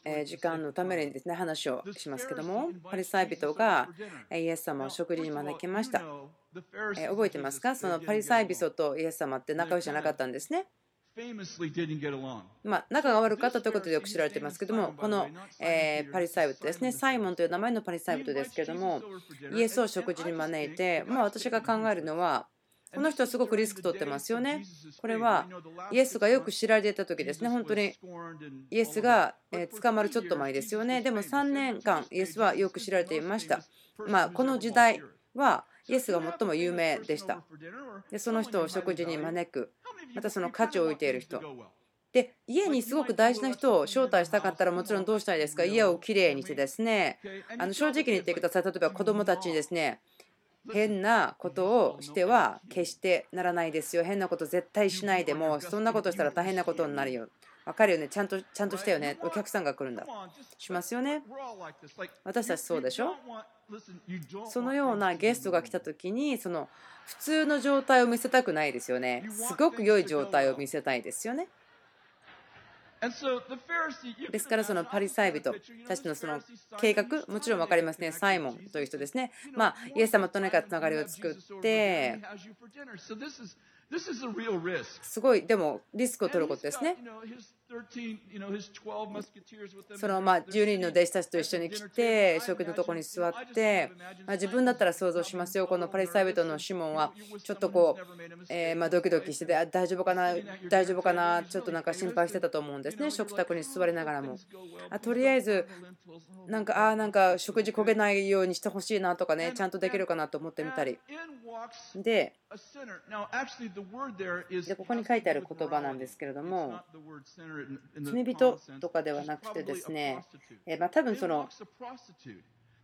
[0.05, 3.89] え時間のためにですね話をしますけども、パリサイ人が
[4.31, 6.01] イエス様を食事に招きました。
[6.97, 7.75] え覚えてますか？
[7.75, 10.67] そのパリサイ人とイエス様って仲良しじゃなかったんですね。
[12.63, 15.27] まあ、仲が悪かったということでよく知られていますけども、この、
[15.59, 19.01] えパリサイ人ですね、サイモンという名前のパリサイ人ですけども、
[19.53, 22.47] イエスを食事に招いて、まあ、私が考えるのは、
[22.93, 24.63] この人はすごくリスク取ってますよね。
[24.99, 25.47] これは
[25.91, 27.49] イエスがよく知られていた時ですね。
[27.49, 27.93] 本当に
[28.71, 29.35] イエスが
[29.81, 31.01] 捕まるちょっと前ですよね。
[31.01, 33.61] でも3年間イエスはよく知られていました。
[34.07, 35.01] まあ、この時代
[35.35, 37.43] はイエスが最も有名でした。
[38.09, 39.71] でその人を食事に招く。
[40.15, 41.41] またその価値を置いている人。
[42.11, 45.63] で家にすごく大事な人を招待したかったらもちろんどうしたいですか？
[45.63, 47.19] 家をきれいにしてですね
[47.59, 49.99] あの正直に言ってください例えば子供たちにですね
[50.71, 54.03] 変なことをしては決してならないですよ。
[54.03, 57.29] 変なこと絶対しないでも、そんなことしたら大変なことになるよ。
[57.65, 58.07] わかるよね。
[58.07, 59.19] ちゃんと、ちゃんとしたよね。
[59.21, 60.05] お客さんが来るんだ。
[60.57, 61.21] しますよね。
[62.23, 63.15] 私たちそうでしょ？
[64.47, 66.67] そのようなゲストが来た時に、その
[67.05, 69.27] 普通の状態を見せたくないですよね。
[69.31, 71.47] すごく良い状態を見せたいですよね。
[74.31, 75.53] ですからそのパリサイ人
[75.87, 76.41] たちのその
[76.79, 79.31] 計画もちろん分かりますねサイモンという人ですね。
[79.55, 82.19] まあイエス様と何かつながりを作って
[85.01, 86.97] すごいでもリスクを取ることですね
[89.95, 93.91] そのまあ10人の弟子たちと一緒に来て食事のところに座って、
[94.25, 97.11] まあ、自分だったら想像しますよこのパリサイ人のシモンは
[97.43, 100.33] ちょっとこう、えまドキドキしてて大丈夫かな
[100.69, 104.37] 大丈夫かなちょっとなんか心配してたと思うんですね食卓に座りながらも
[104.89, 105.67] あとりあえず
[106.47, 110.97] なんかあなんか食事焦げないようにしてほしいなとかねちゃんとできるかなと思ってみたり
[111.95, 112.33] で
[114.65, 116.79] でここに書いてある言葉なんですけれども
[118.01, 120.23] 罪人とかではなくてですね、
[120.65, 121.47] えまあ、多分その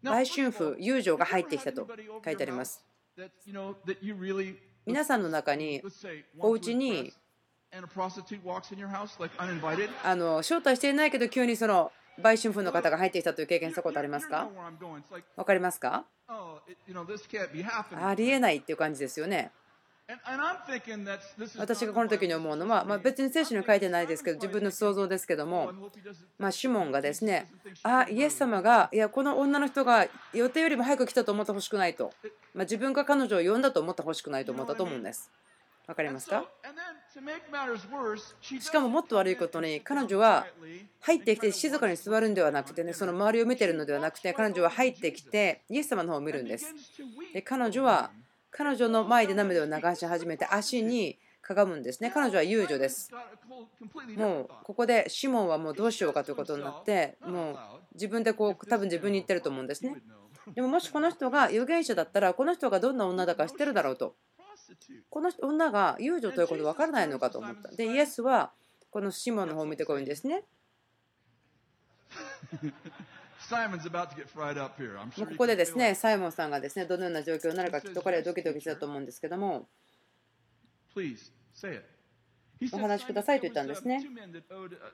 [0.03, 1.87] 売春婦、友情が入ってきたと
[2.23, 2.85] 書いてあります。
[4.85, 5.81] 皆さんの中に
[6.37, 7.13] お家に
[10.03, 14.49] あの招待していないけど急にその売春婦の方が入ってきたという経験したことありますか？
[15.35, 16.05] 分かりますか？
[16.27, 19.51] ありえないっていう感じですよね。
[21.57, 25.71] 私がこの時に思うのは、まあ、別に聖書に書いてないですけど自分の想像ですけども、
[26.37, 27.49] まあ、シモンがですね
[27.81, 32.11] あイエス様がいやこの女の人が予定よりも早く来たと思ってほしくないと、
[32.53, 35.31] まあ、自分が彼女を呼んだと思ってほしくないと思ったと思うんです。
[35.87, 36.43] わかりますか？
[38.59, 40.47] しかももっと悪いことに彼女は
[41.01, 46.73] 入ってきて静かに座るんではなくてねその周りを見てるのではなくて彼女は入ってきてイエス様の方を見るんです。
[47.33, 48.09] で彼女は
[48.57, 52.09] 彼女の前で涙を流し始めて足にかがむんですね。
[52.09, 53.11] 彼女は遊女です。
[54.15, 57.57] もうここでシモンはもうどうしようかということになってもう
[57.95, 59.97] 自分でこう多分自分に言ってると思うんですね。
[60.53, 64.15] でももしこの人が預言者だったらこの人がどんな女だか知ってるだろうと。
[65.09, 67.71] この女が遊女ということ分からないのかと思った。
[67.71, 68.53] でイエスは
[68.89, 70.45] このシモンの方を見てこいんですね。
[75.25, 79.67] ここでですね、サイモンさんがですね、どのような状況になるか、きっと彼はドキドキしたと思うんですけども、
[82.71, 84.01] お話しくださいと言ったんですね。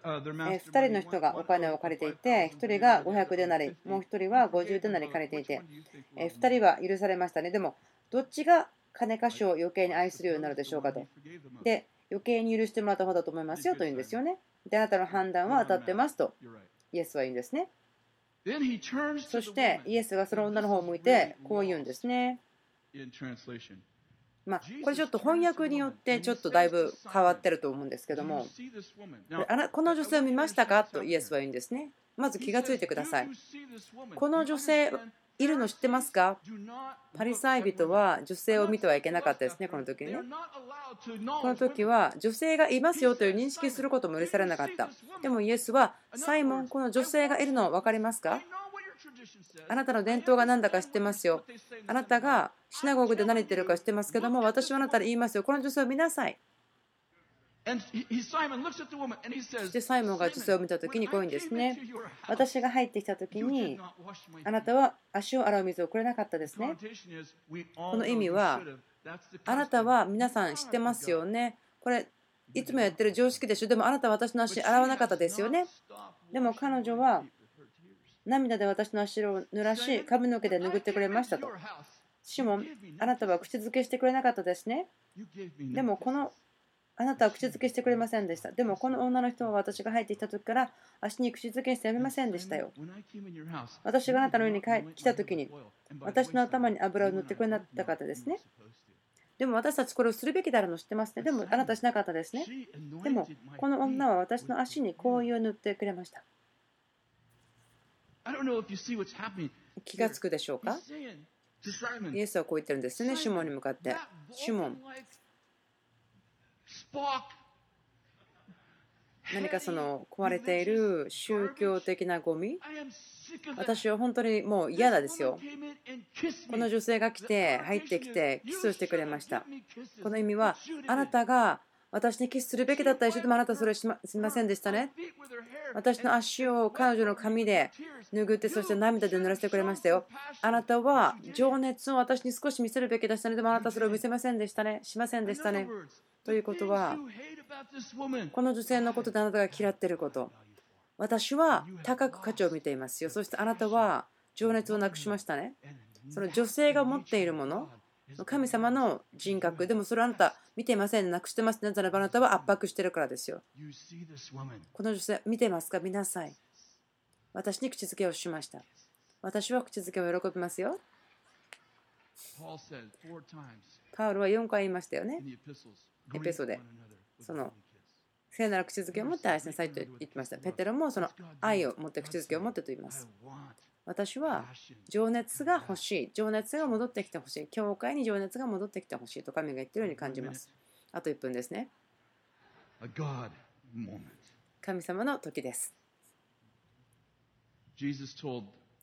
[0.03, 5.61] 2人の人がお金を借りていて、1人が500でなり、もう1人は50でなり借りていて、
[6.17, 7.51] 2人は許されましたね。
[7.51, 7.75] でも、
[8.09, 11.07] どっちが金貸しを余計に愛するようになるでしょうかと。
[11.63, 14.39] で、余計に許してもらった方だと思いますよと言うんですよね。
[14.69, 16.33] で、あなたの判断は当たってますと、
[16.91, 17.69] イエスは言うんですね。
[19.27, 22.39] そしてイエスがその女の方を向いてこう言うんですね。
[24.43, 28.47] まあ、これちょっと翻訳によってちょっとだいぶ変わってると思うんですけども
[29.71, 30.83] この女性を見ましたか？
[30.83, 31.91] とイエスは言うんですね。
[32.17, 33.29] まず気がついてください。
[34.15, 34.91] この女性
[35.43, 36.37] いるの知ってますか？
[37.17, 40.19] パリサイ人は女性を見てはいけなかったですね、この時にね。
[41.41, 44.89] この時は女性がいますよという認識することも許されなかった。
[45.21, 48.39] でもイエスは、サイモン、この女性がいるの分かりますか？
[49.67, 51.43] あなたの伝統が何だか知ってますよ。
[51.87, 55.43] あなたがシナゴグで何言ってるか知ってますけども、私はあなたに言いますよ。
[55.43, 56.37] この女性を見なさい。
[57.63, 57.71] そ
[59.65, 61.79] してサイモンが女性を見たときにこういうんですね。
[62.27, 63.79] 私が入ってきたときに、
[64.43, 66.75] あなたは足を洗う水をくれなかったですね。
[67.75, 68.61] この意味は、
[69.45, 71.59] あなたは皆さん知ってますよね。
[71.79, 72.07] これ、
[72.53, 73.67] いつもやってる常識でしょ。
[73.67, 75.65] でもあなたは私の足洗わなかったですよね。
[76.33, 77.23] でも彼女は
[78.25, 81.47] 涙で私の足を濡らし、髪の毛で拭ってくれましたと。
[82.23, 82.65] シモン、
[82.99, 84.87] あなたは口づけしてくれなかったですね。
[85.59, 86.31] でもこの
[86.97, 88.51] あなたは口づけしてくれませんでした。
[88.51, 92.71] でもこの女の人は私が入ってきた時から足に口づけしてやめませんでしたよ。
[93.83, 94.61] 私があなたの家に
[94.93, 95.49] 来た時に
[95.99, 98.39] 私の頭に油を塗ってくれなかった方ですね。
[99.37, 101.23] でも私たちこれをするべきだろうの知ってますね。
[101.23, 102.45] でもあなたしなかったですね。
[103.03, 103.27] でも
[103.57, 106.23] この女は私の足に香油を塗ってくれました。
[109.83, 110.77] 気がつくでしょうか？
[112.13, 113.95] イエスはこう言ってるんですね、シモンに向かって。
[114.31, 114.77] シモン、
[119.33, 122.59] 何かその壊れている宗教的なゴミ？
[123.57, 125.39] 私は本当にもう嫌だですよ。
[126.49, 129.45] この女性が来て入ってきてキスをしてくれました。
[130.03, 130.57] この意味は
[130.87, 131.61] あなたが
[131.91, 134.93] 私にキスするべきだったでしょでもあなたそれしますみませんでしたね。
[135.73, 137.69] 私の足を彼女の髪で
[138.13, 140.05] 拭ってそして涙で濡らしてくれましたよ。
[140.41, 143.35] あなたは情熱を私に少し見せるべきでしたね。
[143.35, 144.79] でもあなたそれを見せませんでしたね。
[144.83, 145.67] しませんでしたね。
[146.23, 146.97] ということは、
[148.31, 150.31] この女性のことであなたが嫌っていること、
[150.97, 153.09] 私は高く価値を見ていますよ。
[153.09, 155.55] そしてあなたは情熱をなくしましたね。
[156.09, 157.69] その女性が持っているもの、
[158.25, 161.69] 神様の人格、でもそれあなた見ていません、なくしてますね。
[161.69, 163.41] なぜならばあなたは圧迫しているからですよ。
[164.73, 165.79] この女性、見てますか？
[165.79, 166.35] 見なさい。
[167.33, 168.63] 私に口づけをしました。
[169.21, 170.79] 私は口づけを喜びますよ。
[173.95, 175.23] パウルは4回言いましたよね。
[176.13, 176.59] エペソで。
[177.19, 177.53] その
[178.29, 180.37] 聖なる口づけを持って愛しなさいと言ってました。
[180.37, 183.07] ペテロもその愛を持って口づけを持ってと言います。
[183.85, 184.45] 私は
[184.89, 186.11] 情熱が欲しい。
[186.13, 187.47] 情熱が戻ってきてほしい。
[187.47, 190.49] 教会に情熱が戻ってきてほしいと神が言っているように感じます。
[190.91, 191.69] あと1分ですね。
[194.61, 195.73] 神様の時です。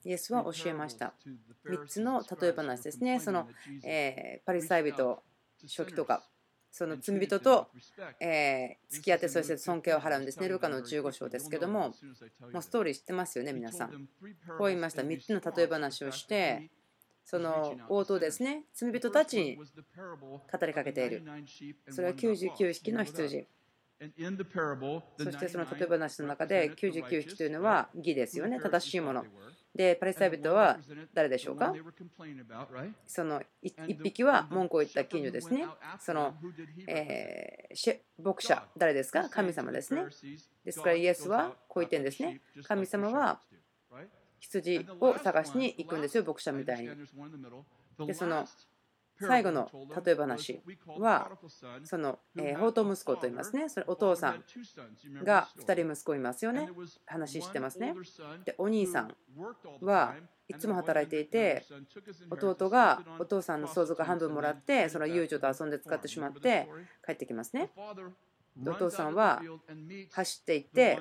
[0.05, 1.15] イエスは教えました。
[1.67, 3.21] 3つの例え話ですね。
[3.21, 3.49] その、
[3.85, 5.23] えー、パリサイ人、
[5.63, 6.29] 初期とか、
[6.71, 7.69] その罪人と、
[8.21, 10.49] えー、付き合ってそして尊敬を払うんですね。
[10.49, 11.95] ルカの15章ですけども、
[12.53, 14.09] もうストーリー知ってますよね、皆さん。
[14.59, 15.03] こう言いました。
[15.03, 16.71] 3つの例え話をして、
[17.25, 21.23] その応答ですね、罪人たちに語りかけている。
[21.91, 23.47] それは99匹の羊。
[25.19, 29.25] そしてその例え話の中で99匹というのは義ですよね、正しいもの。
[29.75, 30.79] で、パレスタイ人は
[31.15, 31.73] 誰でしょうか？
[33.07, 35.67] その1匹は文句を言った金魚ですね。
[36.01, 36.35] その、
[36.87, 39.29] えー、牧者、誰ですか？
[39.29, 40.05] 神様ですね。
[40.65, 42.41] ですからイエスはこう言ってるんですね。
[42.65, 43.41] 神様は
[44.41, 46.89] 羊を探しに行くんですよ、牧者みたいに。
[48.07, 48.47] で、その
[49.21, 49.71] 最後の
[50.05, 50.63] 例え話
[50.99, 51.31] は、
[51.85, 53.69] その、えー、宝刀息子と言いますね。
[53.69, 54.45] それお父さん
[55.25, 56.69] が2人息子いますよね。
[57.07, 57.95] 話してますね。
[58.45, 59.15] で、お兄さん
[59.81, 60.15] は
[60.49, 61.65] いつも働いていて、
[62.31, 66.69] 弟がお父さんの相続半分もらって、その遊女と遊んで使ってしまって
[67.05, 67.71] 帰ってきますね。
[68.67, 69.43] お父さんは
[70.13, 71.01] 走っていって、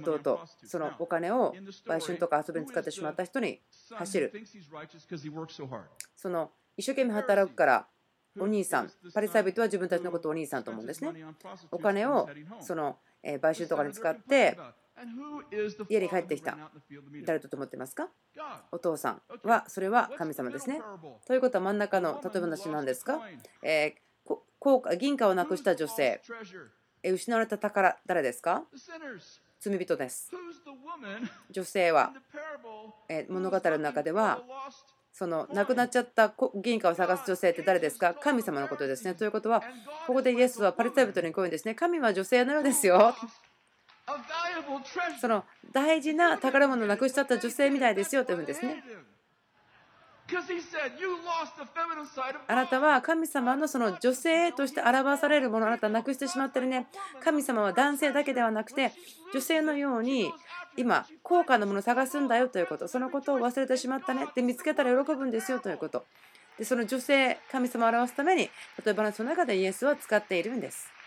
[0.00, 1.54] 弟、そのお金を
[1.86, 3.60] 売春とか遊びに使ってしまった人に
[3.94, 4.32] 走る。
[6.16, 7.86] その一生懸命働くから
[8.38, 11.12] お兄さん、パリサイ人は自分たちのことをお兄さんと思うんですね。
[11.70, 12.28] お金を
[12.60, 14.58] その売春とかに使って
[15.88, 16.56] 家に帰ってきた。
[17.26, 18.08] 誰と思ってますか？
[18.70, 20.80] お父さんは、それは神様ですね。
[21.26, 23.20] ということは真ん中の例え話なんですか、
[23.62, 26.20] えー、銀貨をなくした女性、
[27.02, 28.62] 失われた宝、誰ですか？
[29.60, 30.30] 罪人です。
[31.50, 32.12] 女性は、
[33.28, 34.42] 物語の中では、
[35.12, 38.14] その亡くなっちゃった銀貨を探す女性って誰ですか？
[38.14, 39.14] 神様のことですね。
[39.14, 39.62] ということは、
[40.06, 41.74] ここでイエスはパリサイ人にこういうんですね。
[41.74, 43.14] 神は女性のようですよ。
[45.20, 48.82] その大事な宝物をなくしちゃった女性みたいですよというふうにですね。
[52.48, 56.86] あなたは神様のその女性として表されるものをあなたはなくしてしまってるね。
[57.22, 58.92] 神様は男性だけではなくて
[59.32, 60.32] 女性のように
[60.76, 66.04] 今高価なものを探すんだよということそのことを忘れてしまったねって見つけたら喜ぶんですよということ
[66.58, 68.50] でその女性神様を表すために
[68.84, 71.01] 例えばその中でイエスは使っているんです。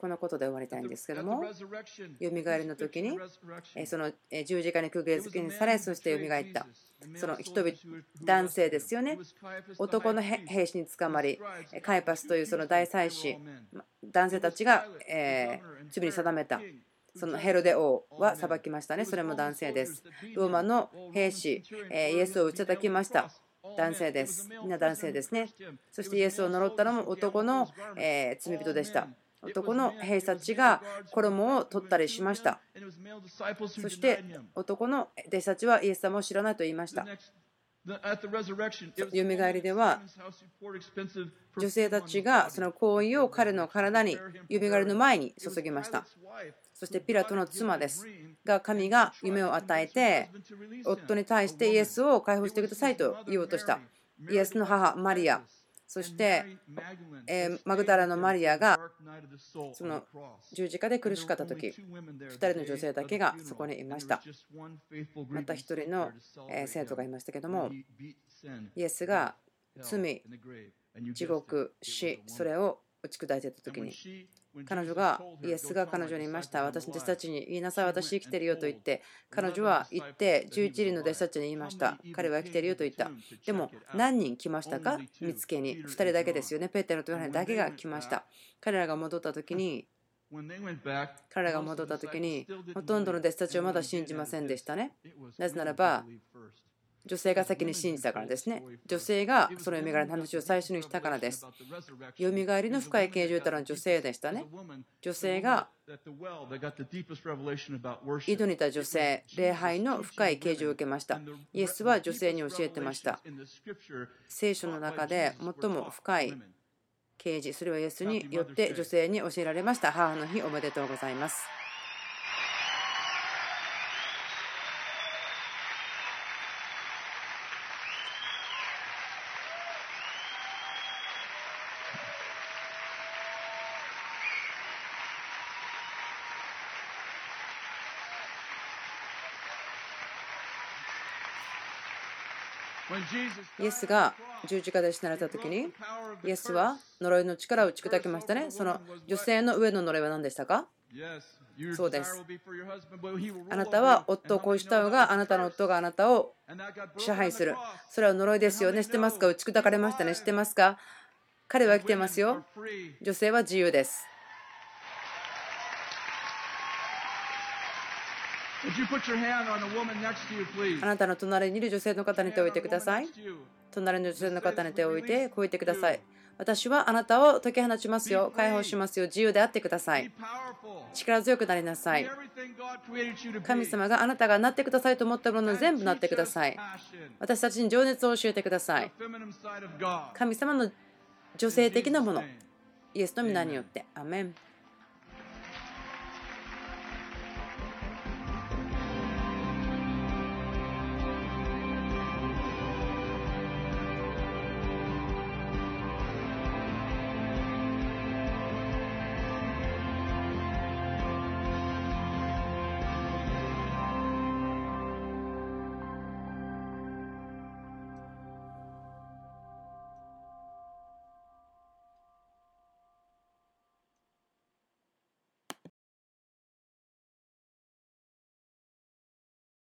[0.00, 1.44] このことで終わりたいんですけども、
[2.20, 3.18] よみがえりの時に、
[3.86, 4.12] その
[4.46, 6.66] 十字架にくぐりつけにされ、そしてよみがえった、
[7.16, 7.72] その人々、
[8.24, 9.18] 男性ですよね、
[9.78, 11.40] 男の兵士に捕まり、
[11.82, 13.38] カイパスというその大祭司、
[14.04, 14.86] 男性たちが
[15.90, 16.60] 罪に定めた。
[17.16, 19.04] そのヘロデ王は裁きましたね。
[19.04, 20.02] それも男性です。
[20.34, 23.30] ローマの兵士、イエスを打ち叩きました。
[23.76, 24.48] 男性です。
[24.62, 25.48] みんな男性ですね。
[25.90, 29.08] そしてイエスを呪ったのも男の、え罪人でした。
[29.44, 32.60] 男の兵士たちが衣を取ったりしました
[33.68, 37.06] そして男の弟子たちはイエス様を知らないと言いました
[38.96, 40.00] よみがえりでは
[41.58, 46.06] 女性たちがその行為を彼の体によみがえりの前に注ぎました
[46.72, 48.06] そしてピラトの妻です
[48.44, 50.30] が神が夢を与えて
[50.84, 53.80] 夫に対してイエスを解放してくださいと言おうとした。
[54.30, 55.42] イエスの母マリア。
[55.86, 56.44] そして、
[57.28, 58.80] えマグダラのマリアが
[59.74, 60.02] その
[60.52, 64.22] 十字架で苦しかった時2人の女性だけがそこにいました。
[65.28, 66.10] また1人の
[66.66, 67.70] 生徒がいましたけども
[68.74, 69.36] イエスが
[69.82, 70.22] 罪
[71.12, 73.92] 地獄死それを打ち砕いていた時に
[74.64, 76.62] 彼女が、イエスが彼女にいました。
[76.62, 81.98] 私の弟子たちに言いなさい、私生きてるよと言って、彼女は言って、11人の弟子たちに言いました。
[82.14, 83.10] 彼は生きてるよと言った。
[83.44, 84.98] でも、何人来ましたか？
[85.20, 85.84] 見つけに。
[85.84, 86.68] 2人だけですよね。
[86.68, 88.24] ペーテロとヨハネだけが来ました。
[88.60, 89.88] 彼らが戻った時に、
[91.30, 94.92] 彼らが戻った時に、ほとんどの弟子たちはまだ信じませんでしたね。
[95.36, 96.06] なぜならば、
[97.06, 98.62] 女性が先に信じたからですね。
[98.86, 101.46] 女性がその蘇りの話を最初にしたからです。
[102.18, 104.46] 蘇りの深い形状たらの女性でしたね。
[105.02, 105.68] 女性が
[108.26, 111.20] 井戸にいた女性、礼拝の深い形状を受けました。
[111.52, 113.20] イエスは女性に教えてました。
[114.28, 116.42] 聖書の中で最も深い
[117.18, 119.92] 啓示、それはイエスによって女性に教えられました。
[119.92, 121.44] 母の日おめでとうございます。
[143.58, 144.14] イエスが
[144.46, 145.68] 十字架で死なれた時に
[146.24, 148.50] イエスは呪いの力を打ち砕きましたね。
[148.50, 150.66] その女性の上の呪いは何でしたか？
[151.76, 152.22] そうです。
[153.50, 156.34] あなたは夫を恋した方があなたの夫があなたを
[156.98, 157.56] 支配する。
[157.90, 158.84] それは呪いですよね。
[158.84, 159.26] 知ってますか？
[159.26, 160.14] 打ち砕かれましたね。
[160.14, 160.78] 知ってますか？
[161.48, 162.44] 彼は生きてますよ。
[163.02, 164.06] 女性は自由です。
[170.82, 173.08] あなたの隣にいる女性の方に手を置いてください。
[173.70, 176.00] 隣の女性の方に手を置いて、こう言ってください。
[176.36, 178.32] 私はあなたを解き放ちますよ。
[178.34, 179.06] 解放しますよ。
[179.06, 180.10] 自由であってください。
[180.92, 182.08] 力強くなりなさい。
[183.44, 186.56] 神様があなたがなってくださいと思ったものを全部なってください。
[187.20, 188.90] 私たちに情熱を教えてください。
[190.14, 190.70] 神様の
[191.36, 192.24] 女性的なもの。
[192.94, 193.84] イエスの皆によって。
[193.94, 194.34] アメン。